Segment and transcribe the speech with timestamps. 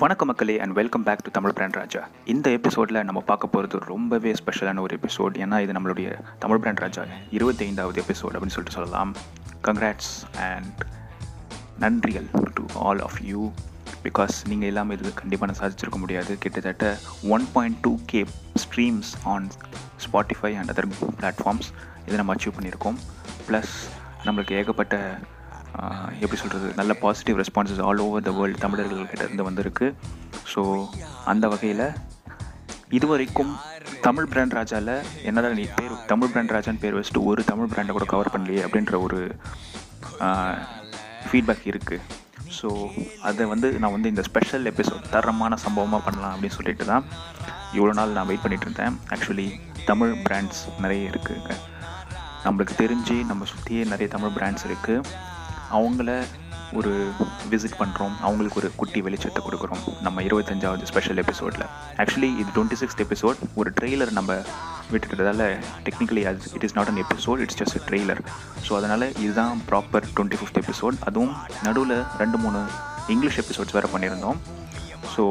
[0.00, 2.08] வணக்கம் மக்களே and welcome back to Tamil brand Raja.
[2.24, 7.02] இந்த எபிசோடில் நம்ம பார்க்க போகிறது ரொம்பவே ஸ்பெஷலான ஒரு எபிசோட் ஏன்னா இது நம்மளுடைய தமிழ் பிராண்ட் ராஜா
[7.30, 9.14] இருபத்தி ஐந்தாவது எபிசோட் அப்படின்னு சொல்லிட்டு சொல்லலாம்.
[9.62, 10.12] கங்க்ராட்ஸ்
[10.46, 10.80] அண்ட்
[11.80, 13.50] நன்றிகள் to all of you
[14.02, 16.38] because நீங்கள் இல்லாமல் இது கண்டிப்பாக நான் சாதிச்சிருக்க முடியாது.
[16.38, 18.26] கிட்டத்தட்ட one point two K
[18.64, 19.48] streams on
[20.06, 20.90] Spotify and other
[21.20, 21.70] platforms
[22.06, 22.98] இதை நம்ம அச்சீவ் பண்ணியிருக்கோம்.
[23.48, 23.74] ப்ளஸ்
[24.24, 25.18] நம்மளுக்கு ஏகப்பட்ட
[26.22, 29.86] எப்படி சொல்கிறது நல்ல positive responses all over the world தமிழர்கள்கிட்ட இருந்து வந்திருக்கு.
[30.52, 30.62] ஸோ
[31.32, 31.86] அந்த வகையில்
[32.98, 33.52] இதுவரைக்கும்
[34.06, 34.94] தமிழ் பிராண்ட் ராஜாவில்
[35.28, 39.00] என்னதான் நீ பேர் தமிழ் பிராண்ட் ராஜான்னு பேர் வச்சுட்டு ஒரு தமிழ் பிராண்டை கூட கவர் பண்ணலையே அப்படின்ற
[39.06, 39.20] ஒரு
[41.28, 42.20] ஃபீட்பேக் இருக்குது
[42.58, 42.68] ஸோ
[43.28, 47.04] அதை வந்து நான் வந்து இந்த ஸ்பெஷல் எபிசோட் தரமான சம்பவமாக பண்ணலாம் அப்படின்னு சொல்லிட்டு தான்
[47.76, 48.96] இவ்வளோ நாள் நான் வெயிட் பண்ணிகிட்டு இருந்தேன்.
[49.14, 49.46] ஆக்சுவலி
[49.90, 51.52] தமிழ் பிராண்ட்ஸ் நிறைய இருக்குங்க.
[52.46, 55.04] நம்மளுக்கு தெரிஞ்சு நம்ம சுற்றியே நிறைய தமிழ் பிராண்ட்ஸ் இருக்குது
[55.78, 56.10] அவங்கள
[56.78, 56.90] ஒரு
[57.50, 59.82] விசிட் பண்ணுறோம் அவங்களுக்கு ஒரு குட்டி வெளிச்சத்தை கொடுக்குறோம்.
[60.06, 61.64] நம்ம இருபத்தஞ்சாவது ஸ்பெஷல் எபிசோடில்
[62.02, 64.36] ஆக்சுவலி இது டுவெண்ட்டி சிக்ஸ்த் எபிசோட் ஒரு ட்ரெய்லர் நம்ம
[64.92, 65.46] விட்டுட்டதால
[65.86, 68.22] டெக்னிக்கலி அது it is not an episode it's just trailer
[68.66, 71.34] so அதனால் இதுதான் ப்ராப்பர் டுவெண்ட்டி ஃபிஃப்த் எபிசோட் அதுவும்
[71.66, 72.60] நடுவில் ரெண்டு மூணு
[73.14, 74.40] இங்கிலீஷ் எபிசோட்ஸ் வேறு பண்ணியிருந்தோம்.
[75.14, 75.22] ஸோ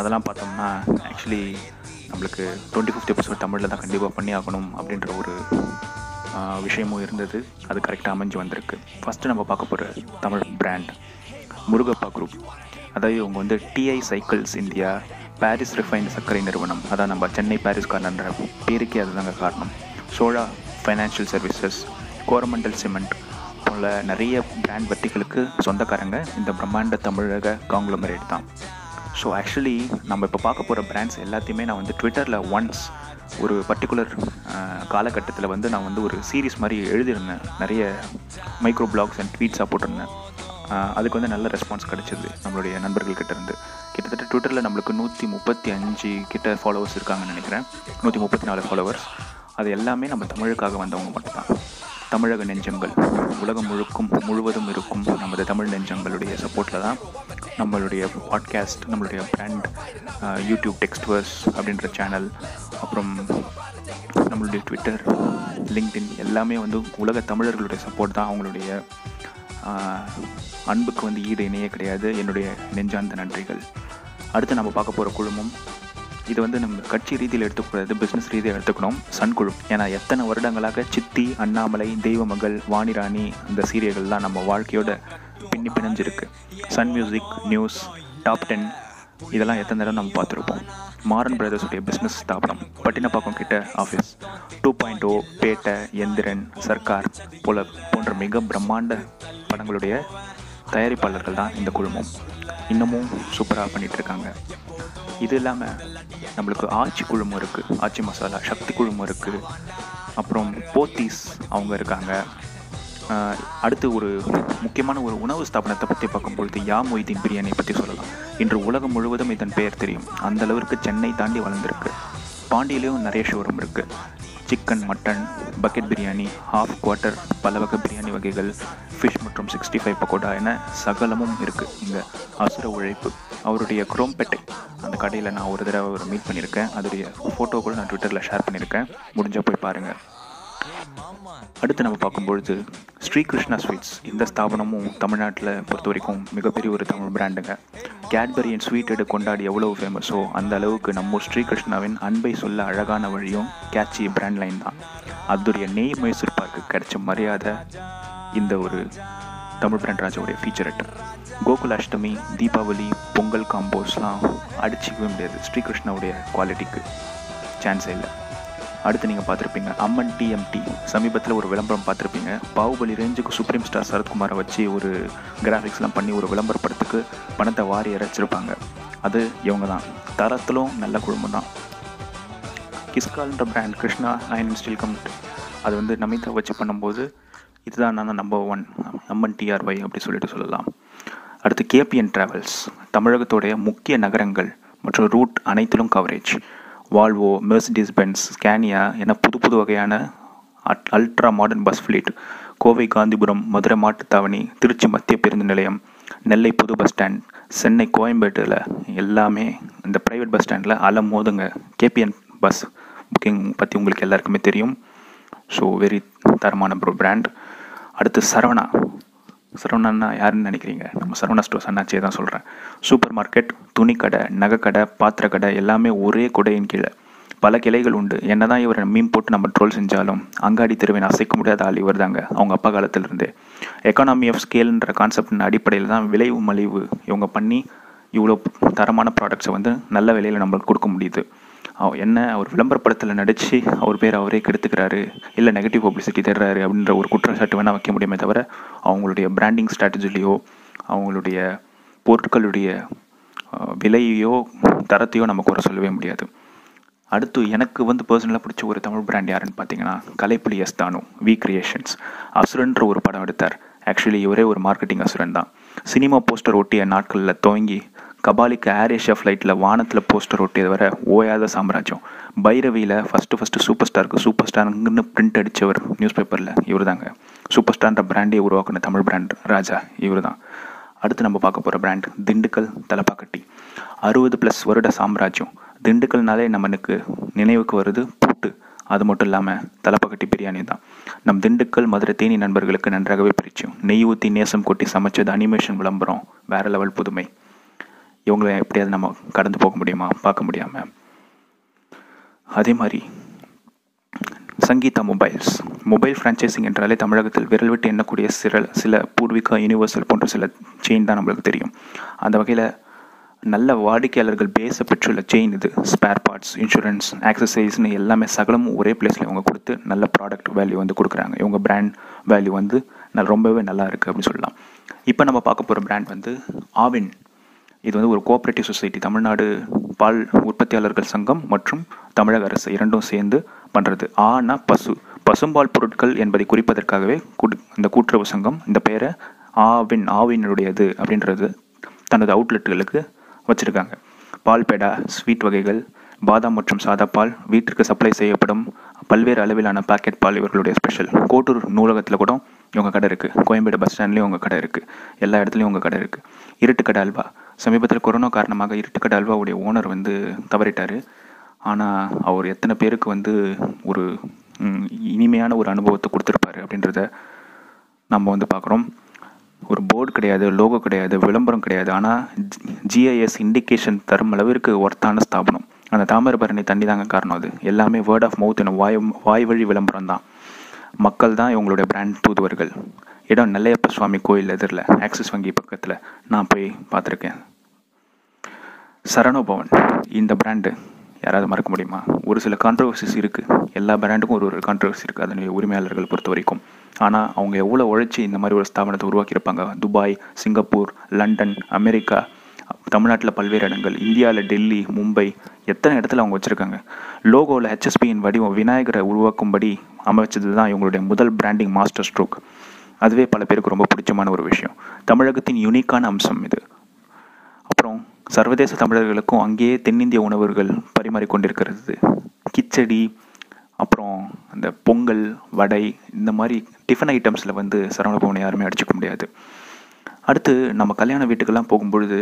[0.00, 0.68] அதெல்லாம் பார்த்தோம்னா
[1.10, 1.42] ஆக்சுவலி
[2.10, 5.34] நம்மளுக்கு டுவெண்ட்டி ஃபிஃப்த் எபிசோட் தமிழில் தான் கண்டிப்பாக பண்ணி ஆகணும் அப்படின்ற ஒரு
[6.66, 7.38] விஷயமும் இருந்தது.
[7.68, 8.78] அது கரெக்டாக அமைஞ்சு வந்திருக்கு.
[9.02, 9.90] ஃபஸ்ட்டு நம்ம பார்க்க போகிற
[10.24, 10.90] தமிழ் பிராண்ட்
[11.72, 12.36] முருகப்பா குரூப்
[12.94, 14.90] அதாவது இவங்க வந்து TI cycles India
[15.42, 16.82] Parry's refine சர்க்கரை நிறுவனம்.
[16.92, 18.32] அதான் நம்ம சென்னை பாரிஸ் பாரிஸ்காரன்ற
[18.66, 19.72] பேருக்கே அதுதாங்க காரணம்.
[20.16, 20.44] Chola
[20.84, 21.78] financial services
[22.30, 23.14] Coromandel cement
[23.64, 28.44] போல நிறைய பிராண்ட் வட்டிகளுக்கு சொந்தக்காரங்க இந்த பிரம்மாண்ட தமிழக காங்குளமரேட் தான்.
[29.20, 29.76] ஸோ ஆக்சுவலி
[30.10, 32.82] நம்ம இப்போ பார்க்க போகிற பிராண்ட்ஸ் எல்லாத்தையுமே நான் வந்து ட்விட்டரில் ஒன்ஸ்
[33.44, 34.12] ஒரு பர்டிகுலர்
[34.92, 37.42] காலகட்டத்தில் வந்து நான் வந்து ஒரு சீரிஸ் மாதிரி எழுதியிருந்தேன்.
[37.62, 37.82] நிறைய
[38.64, 40.12] மைக்ரோ பிளாக்ஸ் அண்ட் ட்வீட்ஸாக போட்டிருந்தேன்
[40.98, 43.54] அதுக்கு வந்து நல்ல ரெஸ்பான்ஸ் கிடச்சிது நம்மளுடைய நண்பர்கள்கிட்டேருந்து இருந்து.
[43.94, 47.64] கிட்டத்தட்ட ட்விட்டரில் நம்மளுக்கு நூற்றி முப்பத்தி அஞ்சு கிட்ட ஃபாலோவர்ஸ் இருக்காங்கன்னு நினைக்கிறேன்.
[48.02, 49.06] நூற்றி முப்பத்தி நாலு ஃபாலோவர்ஸ்
[49.60, 51.50] அது எல்லாமே நம்ம தமிழுக்காக வந்தவங்க மட்டும்தான்.
[52.10, 52.92] தமிழக நெஞ்சங்கள்.
[53.42, 56.98] உலகம் முழுக்கும் முழுவதும் இருக்கும் நமது தமிழ் நெஞ்சங்களுடைய சப்போர்ட்டில் தான்
[57.58, 59.66] நம்மளுடைய பாட்காஸ்ட் நம்மளுடைய பிராண்ட்
[60.50, 62.28] யூடியூப் டெக்ஸ்ட்வர்ஸ் அப்படின்ற சேனல்
[62.80, 63.12] அப்புறம்
[64.30, 65.02] நம்மளுடைய ட்விட்டர்
[65.76, 68.28] லிங்க்டின் எல்லாமே வந்து உலக தமிழர்களுடைய சப்போர்ட் தான்.
[68.30, 68.70] அவங்களுடைய
[70.72, 72.08] அன்புக்கு வந்து ஈடு இணையே கிடையாது.
[72.18, 73.62] என்னுடைய நெஞ்சார்ந்த நன்றிகள்.
[74.32, 75.52] அடுத்து நம்ம பார்க்க போகிற குழுமம்
[76.32, 78.98] இது வந்து நம்ம கட்சி ரீதியில் எடுத்துக்கூடாது பிஸ்னஸ் ரீதியாக எடுத்துக்கணும்.
[79.18, 84.92] சன்குழு ஏன்னா எத்தனை வருடங்களாக சித்தி அண்ணாமலை தெய்வமகள் வாணிராணி இந்த சீரியல்கள்லாம் நம்ம வாழ்க்கையோட
[85.50, 86.26] பின்னி பிணைஞ்சிருக்கு.
[86.76, 87.78] Sun music news
[88.26, 88.66] top ten
[89.36, 90.62] இதெல்லாம் எத்தனை தடவை நம்ம பார்த்துருப்போம்.
[91.10, 94.10] மாறன் பிரதர்ஸுடைய பிஸ்னஸ் ஸ்தாபனம் பட்டினப்பாக்கம் கிட்ட office
[94.62, 95.74] two point O Petta
[96.04, 97.08] Enthiran Sarkar
[97.46, 98.98] போல போன்ற மிக பிரம்மாண்ட
[99.50, 99.94] படங்களுடைய
[100.72, 102.10] தயாரிப்பாளர்கள் தான் இந்த குழுமம்.
[102.74, 105.07] இன்னமும் சூப்பராக பண்ணிகிட்ருக்காங்க இருக்காங்க.
[105.24, 105.76] இது இல்லாமல்
[106.36, 109.40] நம்மளுக்கு ஆச்சி குழுமம் இருக்குது ஆச்சி மசாலா சக்தி குழுமம் இருக்குது
[110.20, 111.20] அப்புறம் போத்தீஸ்
[111.54, 112.12] அவங்க இருக்காங்க.
[113.66, 114.08] அடுத்து ஒரு
[114.64, 118.10] முக்கியமான ஒரு உணவு ஸ்தாபனத்தை பற்றி பார்க்கும்பொழுது யா மொய்தீன் பிரியாணி பற்றி சொல்லலாம்.
[118.42, 120.08] இன்று உலகம் முழுவதும் இதன் பெயர் தெரியும்.
[120.28, 121.92] அந்த அளவிற்கு சென்னை தாண்டி வளர்ந்துருக்கு.
[122.52, 123.94] பாண்டியிலையும் நிறைய ஷோரூம் இருக்குது
[124.50, 125.22] chicken mutton
[125.62, 128.48] bucket biryani half quarter பல வகை பிரியாணி வகைகள்
[128.98, 132.02] ஃபிஷ் மற்றும் சிக்ஸ்டி ஃபைவ் பக்கோடா என சகலமும் இருக்குது இங்கே
[132.44, 133.10] அசுர உழைப்பு.
[133.48, 134.38] அவருடைய குரோம்பேட்டை
[134.84, 136.70] அந்த கடையில் நான் ஒரு தடவை ஒரு மீட் பண்ணியிருக்கேன்.
[136.78, 137.04] அதோடைய
[137.34, 138.88] ஃபோட்டோ கூட நான் ட்விட்டரில் ஷேர் பண்ணியிருக்கேன்.
[139.18, 139.98] முடிஞ்சால் போய் பாருங்கள்
[141.62, 142.54] அடுத்து நம்ம பார்க்கும்பொழுது
[143.06, 143.92] ஸ்ரீகிருஷ்ணா ஸ்வீட்ஸ்.
[144.10, 147.54] இந்த ஸ்தாபனமும் தமிழ்நாட்டில் பொறுத்த வரைக்கும் மிகப்பெரிய ஒரு தமிழ் பிராண்டுங்க
[148.12, 154.04] கேட்பரியின் ஸ்வீட் எடு கொண்டாடி எவ்வளோ ஃபேமஸோ அந்த அளவுக்கு நம்ம ஸ்ரீகிருஷ்ணாவின் அன்பை சொல்ல அழகான வழியும் கேட்சி
[154.18, 154.78] பிராண்ட் லைன் தான்.
[155.34, 157.54] அதோடைய நெய் மைசூர் பார்க்கு கிடைச்ச மரியாதை
[158.40, 158.80] இந்த ஒரு
[159.64, 160.86] தமிழ் பிராண்ட் ராஜாவுடைய கோகுல
[161.46, 164.22] கோகுலாஷ்டமி தீபாவளி பொங்கல் காம்போஸ்லாம்
[164.64, 166.80] அடிச்சிக்கவே முடியாது ஸ்ரீகிருஷ்ணாவுடைய குவாலிட்டிக்கு
[167.64, 168.10] சான்ஸே இல்லை.
[168.88, 170.60] அடுத்து நீங்கள் பார்த்துருப்பீங்க அம்மன் டிஎம்டி
[170.92, 172.32] சமீபத்தில் ஒரு விளம்பரம் பார்த்துருப்பீங்க.
[172.58, 174.90] பாகுபலி ரேஞ்சுக்கு சுப்ரீம் ஸ்டார் சரத்குமாரை வச்சு ஒரு
[175.46, 177.00] கிராஃபிக்ஸ்லாம் பண்ணி ஒரு விளம்பர படத்துக்கு
[177.38, 178.52] பணத்தை வாரி இறைச்சிருப்பாங்க.
[179.06, 179.84] அது இவங்க தான்
[180.20, 181.48] தரத்திலும் நல்ல குழுமம் தான்
[182.94, 185.14] கிஸ்கால்ன்ற brand Krishna iron steel company
[185.66, 187.02] அது வந்து நமிதா வச்சு பண்ணும்போது
[187.68, 188.62] இதுதான் நான் நம்பர் ஒன்
[189.14, 190.66] அம்மன் டிஆர்ஒய் அப்படி சொல்லிட்டு சொல்லலாம்.
[191.44, 192.56] அடுத்து கேபிஎன் ட்ராவல்ஸ்
[192.96, 194.48] தமிழகத்துடைய முக்கிய நகரங்கள்
[194.84, 196.32] மற்றும் ரூட் அனைத்திலும் coverage
[196.96, 199.94] Volvo Mercedes Benz Scania என புது புது வகையான
[200.96, 202.10] ultra modern bus fleet
[202.62, 205.78] Kovai Gandhipuram Madurai Mattuthavani Tiruchi மத்திய பேருந்து நிலையம்
[206.30, 207.18] நெல்லை புது பஸ் ஸ்டாண்ட்
[207.58, 208.56] சென்னை கோயம்பேட்டில்
[209.02, 209.46] எல்லாமே
[209.86, 211.44] இந்த ப்ரைவேட் பஸ் ஸ்டாண்டில் அலை மோதுங்க
[211.82, 212.62] கேபிஎன் பஸ்
[213.12, 214.74] புக்கிங் பற்றி உங்களுக்கு எல்லாருக்குமே தெரியும்.
[215.56, 215.98] ஸோ வெரி
[216.44, 217.28] தரமான ப்ரோ பிராண்ட்
[218.00, 218.64] அடுத்து சரவணா.
[219.62, 220.84] சரவணன்னா யாருன்னு நினைக்கிறீங்க?
[221.00, 222.44] நம்ம சரவணா ஸ்டோர்ஸ் அண்ணாச்சியை தான் சொல்கிறேன்
[222.88, 226.90] சூப்பர் மார்க்கெட் துணிக்கடை நகைக்கடை பாத்திரக்கடை எல்லாமே ஒரே குடையின் கீழே.
[227.44, 228.16] பல கிளைகள் உண்டு.
[228.32, 232.52] என்னதான் இவர் மீன் போட்டு நம்ம ட்ரோல் செஞ்சாலும் அங்காடி தெருவின் அசைக்க முடியாத ஆள் இவர் தாங்க அவங்க
[232.56, 233.28] அப்பா காலத்திலிருந்தே.
[233.90, 237.58] எக்கானமி ஆஃப் ஸ்கேல்ன்ற கான்செப்டின் அடிப்படையில் தான் விளைவு மலிவு இவங்க பண்ணி
[238.14, 238.34] இவ்வளோ
[238.80, 241.22] தரமான ப்ராடக்ட்ஸை வந்து நல்ல விலையில் நம்மளுக்கு கொடுக்க முடியுது.
[241.78, 247.58] என்ன அவர் விளம்பரப்படத்தில் நடித்து அவர் பேர் அவரே கெடுத்துக்கிறாரு இல்லை நெகட்டிவ் பப்ளிசிட்டி தர்றாரு அப்படின்ற ஒரு குற்றச்சாட்டு
[247.58, 248.48] வேணால் வைக்க முடியுமே தவிர
[248.84, 250.34] அவங்களுடைய பிராண்டிங் ஸ்ட்ராட்டஜிலையோ
[250.88, 251.60] அவங்களுடைய
[252.06, 252.88] பொருட்களுடைய
[253.82, 254.34] விலையோ விலையையோ
[254.92, 256.24] தரத்தையோ நம்ம குறை சொல்லவே முடியாது.
[257.06, 261.94] அடுத்து எனக்கு வந்து பர்சனலாக பிடிச்ச ஒரு தமிழ் பிராண்ட் யாருன்னு பார்த்தீங்கன்னா Kalaippuli S Thanu V creations
[262.32, 263.60] அசுரன்ற ஒரு படம் எடுத்தார்.
[263.84, 265.48] ஆக்சுவலி இவரே ஒரு மார்க்கெட்டிங் அசுரன் தான்.
[265.84, 267.82] சினிமா போஸ்டர் ஒட்டிய நாட்களில் துவங்கி
[268.26, 270.84] கபாலிக்கு ஏர் ஏஷியா ஃப்ளைட்டில் வானத்தில் போஸ்டர் ஒட்டியது வர
[271.16, 272.00] ஓயாத சாம்ராஜ்யம்.
[272.44, 277.06] பைரவியில் ஃபஸ்ட்டு ஃபஸ்ட்டு சூப்பர் ஸ்டாருக்கு சூப்பர் ஸ்டாருங்கன்னு பிரிண்ட் அடித்தவர் நியூஸ் பேப்பரில் இவர் தாங்க
[277.54, 280.38] சூப்பர் ஸ்டார்ன்ற பிராண்டே உருவாக்குன தமிழ் பிராண்ட் ராஜா இவர் தான்
[281.04, 283.40] அடுத்து நம்ம பார்க்க போகிற பிராண்ட் திண்டுக்கல் தலப்பாக்கட்டி.
[284.08, 285.52] அறுபது ப்ளஸ் வருட சாம்ராஜ்யம்.
[285.86, 286.94] திண்டுக்கல்னாலே நம்மனுக்கு
[287.40, 288.50] நினைவுக்கு வருது பூட்டு.
[288.94, 290.80] அது மட்டும் இல்லாமல் தலப்பாக்கட்டி பிரியாணி தான்.
[291.26, 296.24] நம் திண்டுக்கல் மதுரை தேனி நண்பர்களுக்கு நன்றாகவே பிரிச்சோம் நெய் ஊற்றி நேசம் கொட்டி சமைச்சது அனிமேஷன் விளம்பரம்.
[296.54, 297.24] வேற லெவல் புதுமை.
[298.28, 300.08] இவங்களை எப்படியாவது நம்ம கடந்து போக முடியுமா?
[300.26, 300.90] பார்க்க முடியாமல்
[302.58, 303.00] அதே மாதிரி
[304.68, 305.50] சங்கீதா மொபைல்ஸ்.
[305.92, 310.44] மொபைல் ஃப்ரான்ச்சைசிங் என்றாலே தமிழகத்தில் விரல் விட்டு எண்ணக்கூடிய சில சில பூர்விகா யூனிவர்சல் போன்ற சில
[310.86, 311.72] செயின் தான் நம்மளுக்கு தெரியும்.
[312.26, 312.64] அந்த வகையில்
[313.52, 315.68] நல்ல வாடிக்கையாளர்கள் பேஸை பெற்றுள்ள செயின் இது.
[315.92, 321.34] ஸ்பேர் பார்ட்ஸ் இன்சூரன்ஸ் ஆக்சசரிஸ்னு எல்லாமே சகலமும் ஒரே பிளேஸில் இவங்க கொடுத்து நல்ல ப்ராடக்ட் வேல்யூ வந்து கொடுக்குறாங்க.
[321.42, 321.92] இவங்க பிராண்ட்
[322.32, 322.78] வேல்யூ வந்து
[323.16, 324.56] நல்ல ரொம்பவே நல்லா இருக்குது அப்படின்னு சொல்லலாம்.
[325.12, 326.32] இப்போ நம்ம பார்க்க போகிற பிராண்ட் வந்து
[326.86, 327.08] ஆவின்
[327.88, 329.44] இது வந்து ஒரு கோஆப்ரேட்டிவ் சொசைட்டி தமிழ்நாடு
[329.96, 333.38] பால் உற்பத்தியாளர்கள் சங்கம் மற்றும் தமிழக அரசு இரண்டும் சேர்ந்து
[333.74, 334.92] பண்ணுறது ஆனா பசு
[335.30, 337.16] பசும்பால் பொருட்கள் என்பதை குறிப்பதற்காகவே
[337.76, 339.10] இந்த கூட்டுறவு சங்கம் இந்த பெயரை
[339.56, 341.48] ஆவின் ஆவினுடையது அப்படின்றது
[342.08, 343.00] தனது அவுட்லெட்டுகளுக்கு
[343.48, 343.92] வச்சுருக்காங்க.
[344.42, 345.80] பால் பேடா ஸ்வீட் வகைகள்
[346.22, 348.62] பாதாம் மற்றும் சாதா பால் வீட்டிற்கு சப்ளை செய்யப்படும்
[349.06, 352.32] பல்வேறு அளவிலான பாக்கெட் பால் இவர்களுடைய ஸ்பெஷல் கோட்டூர் நூலகத்தில் கூட
[352.72, 354.86] இவங்க கடை இருக்குது கோயம்பேடு பஸ் ஸ்டாண்ட்லேயும் உங்கள் கடை இருக்குது
[355.18, 356.24] எல்லா இடத்துலையும் உங்கள் கடை இருக்குது
[356.60, 357.24] இருட்டுக்கடை அல்வா
[357.64, 360.12] சமீபத்தில் கொரோனா காரணமாக இருட்டுக்கடை அல்வாவுடைய ஓனர் வந்து
[360.52, 360.96] தவறிட்டார்.
[361.70, 363.32] ஆனால் அவர் எத்தனை பேருக்கு வந்து
[363.90, 364.04] ஒரு
[365.14, 367.02] இனிமையான ஒரு அனுபவத்தை கொடுத்துருப்பாரு அப்படின்றத
[368.14, 368.84] நம்ம வந்து பார்க்குறோம்.
[369.70, 371.90] ஒரு போர்டு கிடையாது லோகோ கிடையாது விளம்பரம் கிடையாது.
[371.96, 372.20] ஆனால்
[372.92, 375.66] ஜிஐஎஸ் இண்டிகேஷன் தரும் அளவிற்கு ஒர்த்தான ஸ்தாபனம்.
[375.92, 377.50] அந்த தாமிரபரணி தண்ணி தாங்க காரணம் அது.
[377.70, 380.24] எல்லாமே வேர்ட் ஆஃப் மவுத் என வாய் வாய் வழி விளம்பரம் தான்.
[381.06, 382.72] மக்கள் தான் இவங்களுடைய பிராண்ட் தூதுவர்கள்.
[383.32, 386.00] இடம் நெல்லையப்ப சுவாமி கோயில் எதிரில் ஆக்சிஸ் வங்கி பக்கத்தில்.
[386.32, 387.38] நான் போய் பார்த்துருக்கேன்.
[389.12, 389.68] சரணோபவன்.
[390.20, 390.70] இந்த பிராண்டு
[391.22, 392.00] யாராவது மறக்க முடியுமா?
[392.30, 396.60] ஒரு சில கான்ட்ரவர்சிஸ் இருக்குது எல்லா பிராண்டுக்கும் ஒரு ஒரு கான்ட்ரவர்சி இருக்குது அதனுடைய உரிமையாளர்கள் பொறுத்த வரைக்கும்.
[397.06, 399.64] ஆனால் அவங்க எவ்வளோ உழைச்சி இந்த மாதிரி ஒரு ஸ்தாபனத்தை உருவாக்கியிருப்பாங்க?
[399.84, 402.18] துபாய் சிங்கப்பூர் லண்டன் அமெரிக்கா
[402.94, 405.26] தமிழ்நாட்டில் பல்வேறு இடங்கள் இந்தியாவில் டெல்லி மும்பை
[405.72, 406.78] எத்தனை இடத்துல அவங்க வச்சுருக்காங்க?
[407.32, 409.72] லோகோவில் ஹெச்எஸ்பியின் வடிவம் விநாயகரை உருவாக்கும்படி
[410.12, 412.36] அமைச்சது தான் இவங்களுடைய முதல் பிராண்டிங் மாஸ்டர் ஸ்ட்ரோக்
[413.06, 414.76] அதுவே பல பேருக்கு ரொம்ப பிடிச்சமான ஒரு விஷயம்.
[415.10, 416.60] தமிழகத்தின் யுனிக்கான அம்சம் இது.
[418.36, 421.94] சர்வதேச தமிழர்களுக்கும் அங்கேயே தென்னிந்திய உணவுகள் பரிமாறிக்கொண்டிருக்கிறது.
[422.54, 423.02] கிச்சடி
[423.82, 424.16] அப்புறம்
[424.52, 425.24] அந்த பொங்கல்
[425.58, 425.84] வடை
[426.18, 426.56] இந்த மாதிரி
[426.88, 429.26] டிஃபன் ஐட்டம்ஸில் வந்து சரவணபவனை யாருமே அடிச்சுக்க முடியாது.
[430.30, 432.18] அடுத்து நம்ம கல்யாண வீட்டுக்கெல்லாம் போகும்பொழுது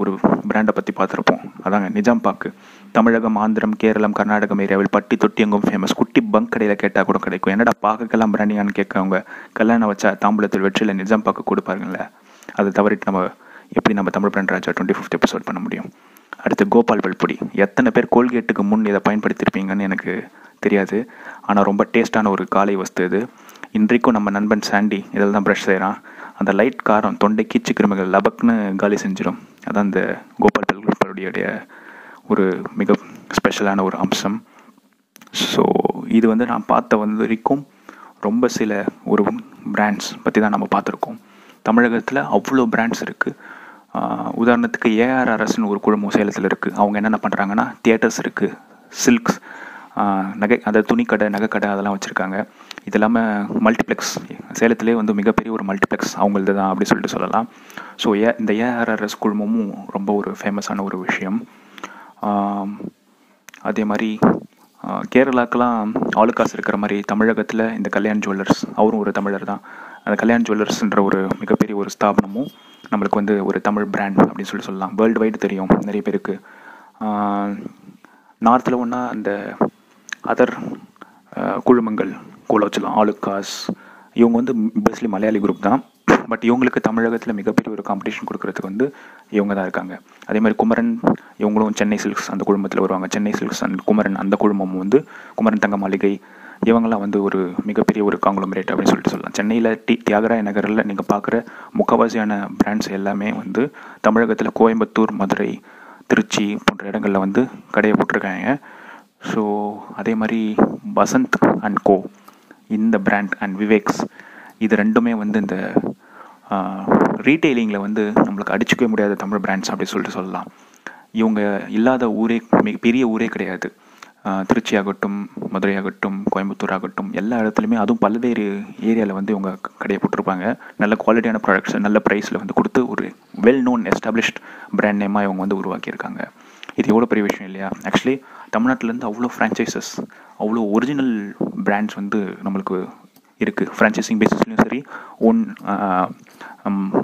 [0.00, 0.10] ஒரு
[0.50, 1.42] பிராண்டை பற்றி பார்த்துருப்போம்.
[1.64, 2.48] அதாங்க நிஜாம் பாக்கு.
[2.96, 7.54] தமிழகம் ஆந்திரம் கேரளம் கர்நாடகம் ஏரியாவில் பட்டி தொட்டி எங்கும் ஃபேமஸ் குட்டி பங்க் கடையில் கேட்டால் கூட கிடைக்கும்.
[7.56, 9.18] என்னடா பாக்குக்கெல்லாம் பிராண்டிங்கான்னு கேட்கவங்க
[9.60, 12.06] கல்யாணம் வச்சா தாம்பூலத்தில் வெற்றியில் நிஜாம் பாக்கு கொடுப்பாருங்களே
[12.58, 13.22] அதை தவறிட்டு நம்ம
[13.78, 15.88] எப்படி நம்ம Tamil brand Raja twenty fifth episode பண்ண முடியும்?
[16.44, 17.36] அடுத்து கோபால் வெல்பொடி.
[17.64, 20.12] எத்தனை பேர் கோல்கேட்டுக்கு முன் இதை பயன்படுத்தியிருப்பீங்கன்னு எனக்கு
[20.64, 20.98] தெரியாது.
[21.48, 23.20] ஆனால் ரொம்ப டேஸ்டான ஒரு காலை வஸ்து இது.
[23.78, 25.98] இன்றைக்கும் நம்ம நண்பன் சாண்டி இதில் தான் ப்ரஷ் செய்கிறான்.
[26.40, 29.38] அந்த லைட் காரம் தொண்டை கீச்சு கிருமிகள் லபக்னு காலி செஞ்சிடும்.
[29.68, 30.02] அதான் இந்த
[30.42, 31.46] கோபால் வெல்பொடியுடைய
[32.32, 32.44] ஒரு
[32.80, 32.96] மிக
[33.38, 34.38] ஸ்பெஷலான ஒரு அம்சம்.
[35.52, 35.62] ஸோ
[36.18, 37.62] இது வந்து நான் பார்த்த வந்து வரைக்கும்
[38.26, 38.72] ரொம்ப சில
[39.12, 39.22] ஒரு
[39.76, 41.18] பிராண்ட்ஸ் பற்றி தான் நம்ம பார்த்துருக்கோம்.
[41.68, 43.36] தமிழகத்தில் அவ்வளோ பிராண்ட்ஸ் இருக்குது
[44.42, 48.56] உதாரணத்துக்கு ஏஆர்ஆர்எஸ்னு ஒரு குழுமம் சேலத்தில் இருக்குது அவங்க என்னென்ன பண்ணுறாங்கன்னா தியேட்டர்ஸ் இருக்குது
[49.02, 49.38] சில்க்ஸ்
[50.42, 52.36] நகை அதாவது துணிக்கடை நகைக்கடை அதெல்லாம் வச்சுருக்காங்க.
[52.88, 54.12] இது இல்லாமல் மல்டிப்ளெக்ஸ்
[54.58, 57.46] சேலத்திலே வந்து மிகப்பெரிய ஒரு மல்டிப்ளெக்ஸ் அவங்களது தான் அப்படி சொல்லிட்டு சொல்லலாம்.
[58.02, 61.38] ஸோ ஏ இந்த ஏஆர்ஆர்எஸ் குழுமமும் ரொம்ப ஒரு ஃபேமஸான ஒரு விஷயம்.
[63.70, 64.10] அதே மாதிரி
[65.12, 65.88] கேரளாக்கெலாம் கேரளாக்கெல்லாம்
[66.20, 69.62] ஆளுக்காசு இருக்கிற மாதிரி தமிழகத்தில் இந்த கல்யாண் ஜுவல்லர்ஸ் அவரும் ஒரு தமிழர் தான்.
[70.04, 72.50] அந்த கல்யாண் ஜுவல்லர்ஸ்ன்ற ஒரு மிகப்பெரிய ஒரு ஸ்தாபனமும்
[72.90, 74.94] நம்மளுக்கு வந்து ஒரு தமிழ் பிராண்ட் அப்படின்னு சொல்லி சொல்லலாம்.
[74.98, 76.34] வேர்ல்டு வைடு தெரியும் நிறைய பேருக்கு.
[78.46, 79.30] நார்த்தில் ஒன்றா அந்த
[80.32, 80.54] அதர்
[81.68, 82.10] குழுமங்கள்
[82.50, 83.54] கோலோச்சலாம் ஆளுக்காஸ்
[84.20, 84.54] இவங்க வந்து
[84.86, 85.80] பேஸ்லி மலையாளி குரூப் தான்.
[86.30, 88.86] பட் இவங்களுக்கு தமிழகத்தில் மிகப்பெரிய ஒரு காம்படிஷன் கொடுக்கறதுக்கு வந்து
[89.36, 89.94] இவங்க தான் இருக்காங்க.
[90.28, 90.92] அதே மாதிரி குமரன்
[91.42, 93.08] இவங்களும் சென்னை சில்க்ஸ் அந்த குழுமத்தில் வருவாங்க.
[93.14, 95.00] சென்னை சில்க்ஸ் அண்ட் குமரன் அந்த குழுமம் வந்து
[95.38, 96.12] குமரன் தங்க மாளிகை
[96.68, 99.36] இவங்கெல்லாம் வந்து ஒரு மிகப்பெரிய ஒரு காங்குளமரேட் அப்படின்னு சொல்லிட்டு சொல்லலாம்.
[99.38, 101.36] சென்னையில் டி தியாகராய நகரில் நீங்கள் பார்க்குற
[101.78, 103.62] முக்கால்வாசியான பிராண்ட்ஸ் எல்லாமே வந்து
[104.06, 105.50] தமிழகத்தில் கோயம்புத்தூர் மதுரை
[106.12, 107.42] திருச்சி போன்ற இடங்களில் வந்து
[107.76, 108.54] கடையை போட்டிருக்காங்க.
[109.30, 109.42] ஸோ
[110.00, 110.42] அதே மாதிரி
[111.00, 111.96] வசந்த் அண்ட் கோ
[112.78, 114.00] இந்த பிராண்ட் அண்ட் விவேக்ஸ்
[114.64, 115.56] இது ரெண்டுமே வந்து இந்த
[117.28, 120.48] ரீட்டெயிலிங்கில் வந்து நம்மளுக்கு அடிச்சுக்கவே முடியாத தமிழ் பிராண்ட்ஸ் அப்படின்னு சொல்லிட்டு சொல்லலாம்.
[121.20, 121.40] இவங்க
[121.76, 123.68] இல்லாத ஊரே மிக பெரிய ஊரே கிடையாது.
[124.48, 125.18] திருச்சி ஆகட்டும்
[125.52, 128.44] மதுரை ஆகட்டும் கோயம்புத்தூர் ஆகட்டும் எல்லா இடத்துலையுமே அதுவும் பல்வேறு
[128.88, 129.50] ஏரியாவில் வந்து இவங்க
[129.82, 130.44] கடையை போட்டிருப்பாங்க.
[130.82, 133.06] நல்ல குவாலிட்டியான ப்ராடக்ட்ஸ் நல்ல ப்ரைஸில் வந்து கொடுத்து ஒரு
[133.46, 134.40] வெல் நோன் எஸ்டாப்ளிஷ்ட்
[134.78, 136.20] பிராண்ட் நேமாக இவங்க வந்து உருவாக்கியிருக்காங்க.
[136.78, 137.68] இது எவ்வளோ பெரிய விஷயம் இல்லையா?
[137.90, 138.16] ஆக்சுவலி
[138.56, 139.92] தமிழ்நாட்டிலேருந்து அவ்வளோ ஃப்ரான்ச்சைசஸ்
[140.42, 141.14] அவ்வளோ ஒரிஜினல்
[141.68, 142.76] பிராண்ட்ஸ் வந்து நம்மளுக்கு
[143.44, 144.80] இருக்குது ஃப்ரான்ச்சைசிங் பேசிஸ்லையும் சரி
[145.28, 145.40] ஓன்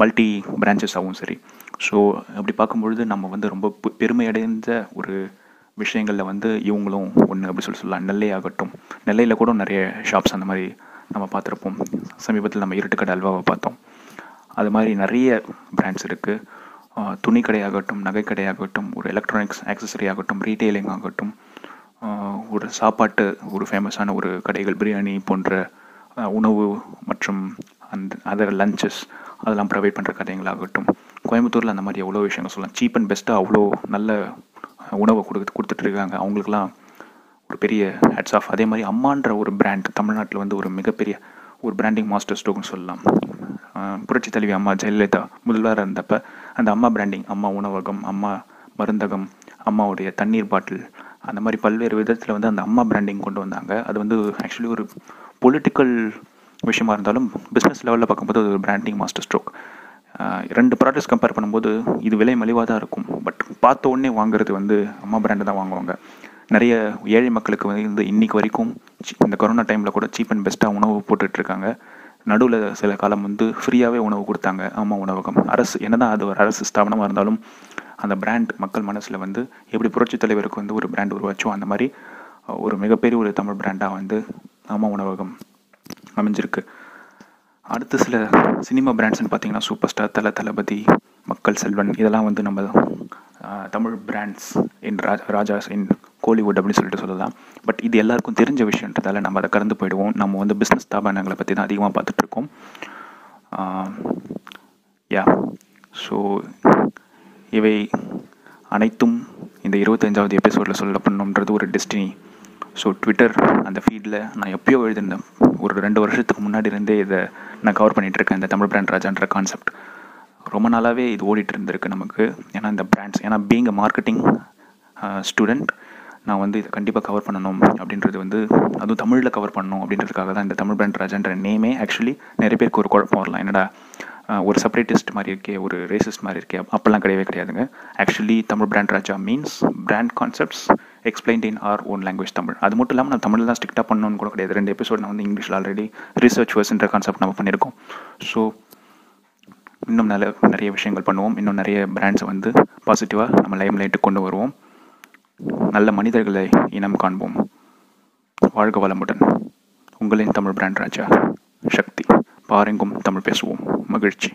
[0.00, 0.28] மல்டி
[0.62, 1.37] பிரான்ச்சஸாகவும் சரி.
[1.87, 1.96] ஸோ
[2.38, 4.70] அப்படி பார்க்கும்பொழுது நம்ம வந்து ரொம்ப பெருமையடைந்த பெருமை அடைந்த
[5.00, 5.14] ஒரு
[5.83, 8.04] விஷயங்களில் வந்து இவங்களும் ஒன்று அப்படி சொல்லி சொல்லலாம்.
[8.09, 8.71] நெல்லை ஆகட்டும்.
[9.06, 9.80] நெல்லையில் கூட நிறைய
[10.11, 10.66] ஷாப்ஸ் அந்த மாதிரி
[11.14, 11.76] நம்ம பார்த்துருப்போம்.
[12.26, 13.76] சமீபத்தில் நம்ம இருட்டுக்கடை அல்வாவை பார்த்தோம்.
[14.61, 15.28] அது மாதிரி நிறைய
[15.78, 16.64] பிராண்ட்ஸ் இருக்குது
[17.25, 21.33] துணி கடையாகட்டும் நகைக்கடையாகட்டும் ஒரு எலக்ட்ரானிக்ஸ் ஆக்சசரி ஆகட்டும் ரீட்டெயிலிங் ஆகட்டும்
[22.54, 23.25] ஒரு சாப்பாட்டு
[23.56, 25.50] ஒரு ஃபேமஸான ஒரு கடைகள் பிரியாணி போன்ற
[26.38, 26.66] உணவு
[27.11, 27.42] மற்றும்
[27.95, 29.00] அந்த அதர் லஞ்சஸ்
[29.45, 30.87] அதெல்லாம் ப்ரொவைட் பண்ணுற கடைகளாகட்டும்.
[31.28, 32.76] கோயம்புத்தூரில் அந்த மாதிரி எவ்வளோ விஷயங்கள் சொல்லலாம்.
[32.78, 33.62] சீப் அண்ட் பெஸ்ட்டாக அவ்வளோ
[33.95, 34.11] நல்ல
[35.02, 36.14] உணவை கொடுத்து கொடுத்துட்ருக்காங்க.
[36.22, 36.70] அவங்களுக்கெல்லாம்
[37.50, 37.82] ஒரு பெரிய
[38.14, 41.16] ஹேட்ஸ் ஆஃப் அதே மாதிரி அம்மான்ற ஒரு பிராண்ட் தமிழ்நாட்டில் வந்து ஒரு மிகப்பெரிய
[41.66, 43.02] ஒரு பிராண்டிங் மாஸ்டர் ஸ்ட்ரோக்னு சொல்லலாம்.
[44.08, 46.14] புரட்சி தலைவி அம்மா ஜெயலலிதா முதல்வராக இருந்தப்ப
[46.58, 48.30] அந்த அம்மா பிராண்டிங் அம்மா உணவகம் அம்மா
[48.78, 49.26] மருந்தகம்
[49.68, 50.82] அம்மாவுடைய தண்ணீர் பாட்டில்
[51.28, 53.72] அந்த மாதிரி பல்வேறு விதத்தில் வந்து அந்த அம்மா பிராண்டிங் கொண்டு வந்தாங்க.
[53.88, 54.84] அது வந்து ஆக்சுவலி ஒரு
[55.44, 55.94] பொலிட்டிக்கல்
[56.62, 59.50] விஷயமா இருந்தாலும் பிஸ்னஸ் லெவலில் பார்க்கும்போது அது ஒரு பிராண்டிங் மாஸ்டர் ஸ்ட்ரோக்
[60.58, 61.70] ரெண்டு ப்ராடக்ட்ஸ் கம்பேர் பண்ணும்போது
[62.08, 63.06] இது விலை மலிவாக தான் இருக்கும்.
[63.26, 65.94] பட் பார்த்த உடனே வாங்குறது வந்து அம்மா பிராண்டு தான் வாங்குவாங்க.
[66.54, 66.75] நிறைய
[67.18, 68.70] ஏழை மக்களுக்கு வந்து இன்னைக்கு வரைக்கும்
[69.26, 71.68] இந்த கொரோனா டைமில் கூட சீப் அண்ட் பெஸ்ட்டாக உணவு போட்டுட்ருக்காங்க
[72.30, 75.38] நடுவில் சில காலம் வந்து ஃப்ரீயாகவே உணவு கொடுத்தாங்க அம்மா உணவகம்.
[75.54, 77.38] அரசு என்னதான் அது ஒரு அரசு ஸ்தாபனமாக இருந்தாலும்
[78.04, 79.42] அந்த பிராண்ட் மக்கள் மனசில் வந்து
[79.73, 81.87] எப்படி புரட்சி தலைவருக்கு வந்து ஒரு பிராண்ட் உருவாச்சோ அந்த மாதிரி
[82.66, 84.16] ஒரு மிகப்பெரிய ஒரு தமிழ் பிராண்டாக வந்து
[84.75, 85.32] அம்மா உணவகம்
[86.20, 86.62] அமைஞ்சிருக்கு.
[87.75, 88.16] அடுத்து சில
[88.66, 90.78] சினிமா பிராண்ட்ஸ்னு பார்த்தீங்கன்னா சூப்பர் ஸ்டார் தல தளபதி
[91.30, 92.61] மக்கள் செல்வன் இதெல்லாம் வந்து நம்ம
[93.75, 94.49] Tamil brands
[94.88, 95.87] in Raja Rajas in
[96.26, 97.32] Kollywood அப்படின்னு சொல்லிட்டு சொல்லலாம்.
[97.66, 100.12] பட் இது எல்லாருக்கும் தெரிஞ்ச விஷயன்றதால நம்ம அதை கடந்து போயிடுவோம்.
[100.20, 102.49] நம்ம வந்து பிஸ்னஸ் ஸ்தாபனங்களை பற்றி தான் அதிகமாக பார்த்துட்ருக்கோம்
[105.11, 105.25] யா
[106.04, 106.16] ஸோ
[107.58, 107.75] இவை
[108.76, 109.16] அனைத்தும்
[109.66, 112.08] இந்த இருபத்தஞ்சாவது எபிசோடில் சொல்லப்படணுன்றது ஒரு டெஸ்டினி
[112.80, 113.35] ஸோ ட்விட்டர்
[113.68, 115.26] அந்த ஃபீல்டில் நான் எப்பயோ எழுதியிருந்தேன்.
[115.64, 117.20] ஒரு ரெண்டு வருஷத்துக்கு முன்னாடி இருந்தே இதை
[117.66, 119.70] நான் கவர் பண்ணிகிட்டு இருக்கேன் இந்த தமிழ் பிராண்ட் ராஜான்ற கான்செப்ட்
[120.54, 122.25] ரொம்ப நாளாகவே இது ஓடிட்டு இருந்திருக்கு நமக்கு.
[122.56, 124.20] ஏன்னா இந்த பிராண்ட்ஸ் ஏன்னா பீங் அ மார்க்கெட்டிங்
[125.30, 125.70] ஸ்டூடெண்ட்
[126.28, 128.38] நான் வந்து இதை கண்டிப்பாக கவர் பண்ணணும் அப்படின்றது வந்து
[128.82, 132.90] அதுவும் தமிழில் கவர் பண்ணணும் அப்படின்றதுக்காக தான் இந்த தமிழ் பிராண்ட் ராஜான்ற நேமே ஆக்சுவலி நிறைய பேருக்கு ஒரு
[132.94, 133.42] குழப்பம் வரலாம்.
[133.44, 133.64] என்னடா
[134.49, 137.64] ஒரு செப்பரேட்டிஸ்ட் மாதிரி இருக்கே ஒரு ரேசிஸ்ட் மாதிரி இருக்கே அப்போல்லாம் கிடையவே கிடையாதுங்க.
[138.02, 139.54] Actually Tamil brand Raja means
[139.88, 140.64] brand concepts
[141.11, 142.56] explained in our own language Tamil.
[142.66, 144.56] அது மட்டும் இல்லாமல் நான் தமிழ் தான் ஸ்ட்ரிக்டாக பண்ணணும்னு கூட கிடையாது.
[144.59, 145.87] ரெண்டு எபிசோட் நான் வந்து இங்கிலீஷில் ஆல்ரெடி
[146.25, 147.76] ரிசர்ச் வேர்ஸ்ன்ற கான்செப்ட் நம்ம பண்ணியிருக்கோம்.
[148.30, 148.42] ஸோ
[149.90, 151.37] இன்னும் நல்ல நிறைய விஷயங்கள் பண்ணுவோம்.
[151.40, 152.50] இன்னும் நிறைய பிராண்ட்ஸை வந்து
[152.88, 154.52] பாசிட்டிவாக நம்ம லைம் லைட்டு கொண்டு வருவோம்.
[155.76, 156.45] நல்ல மனிதர்களை
[156.78, 157.37] இனம் காண்போம்.
[158.59, 159.23] வாழ்க வளமுடன்.
[160.04, 161.06] உங்களின் தமிழ் பிராண்ட் ராஜா
[161.78, 162.04] சக்தி.
[162.46, 163.84] பாருங்கும் தமிழ் பேசுவோம்.
[163.86, 164.32] மகிழ்ச்சி.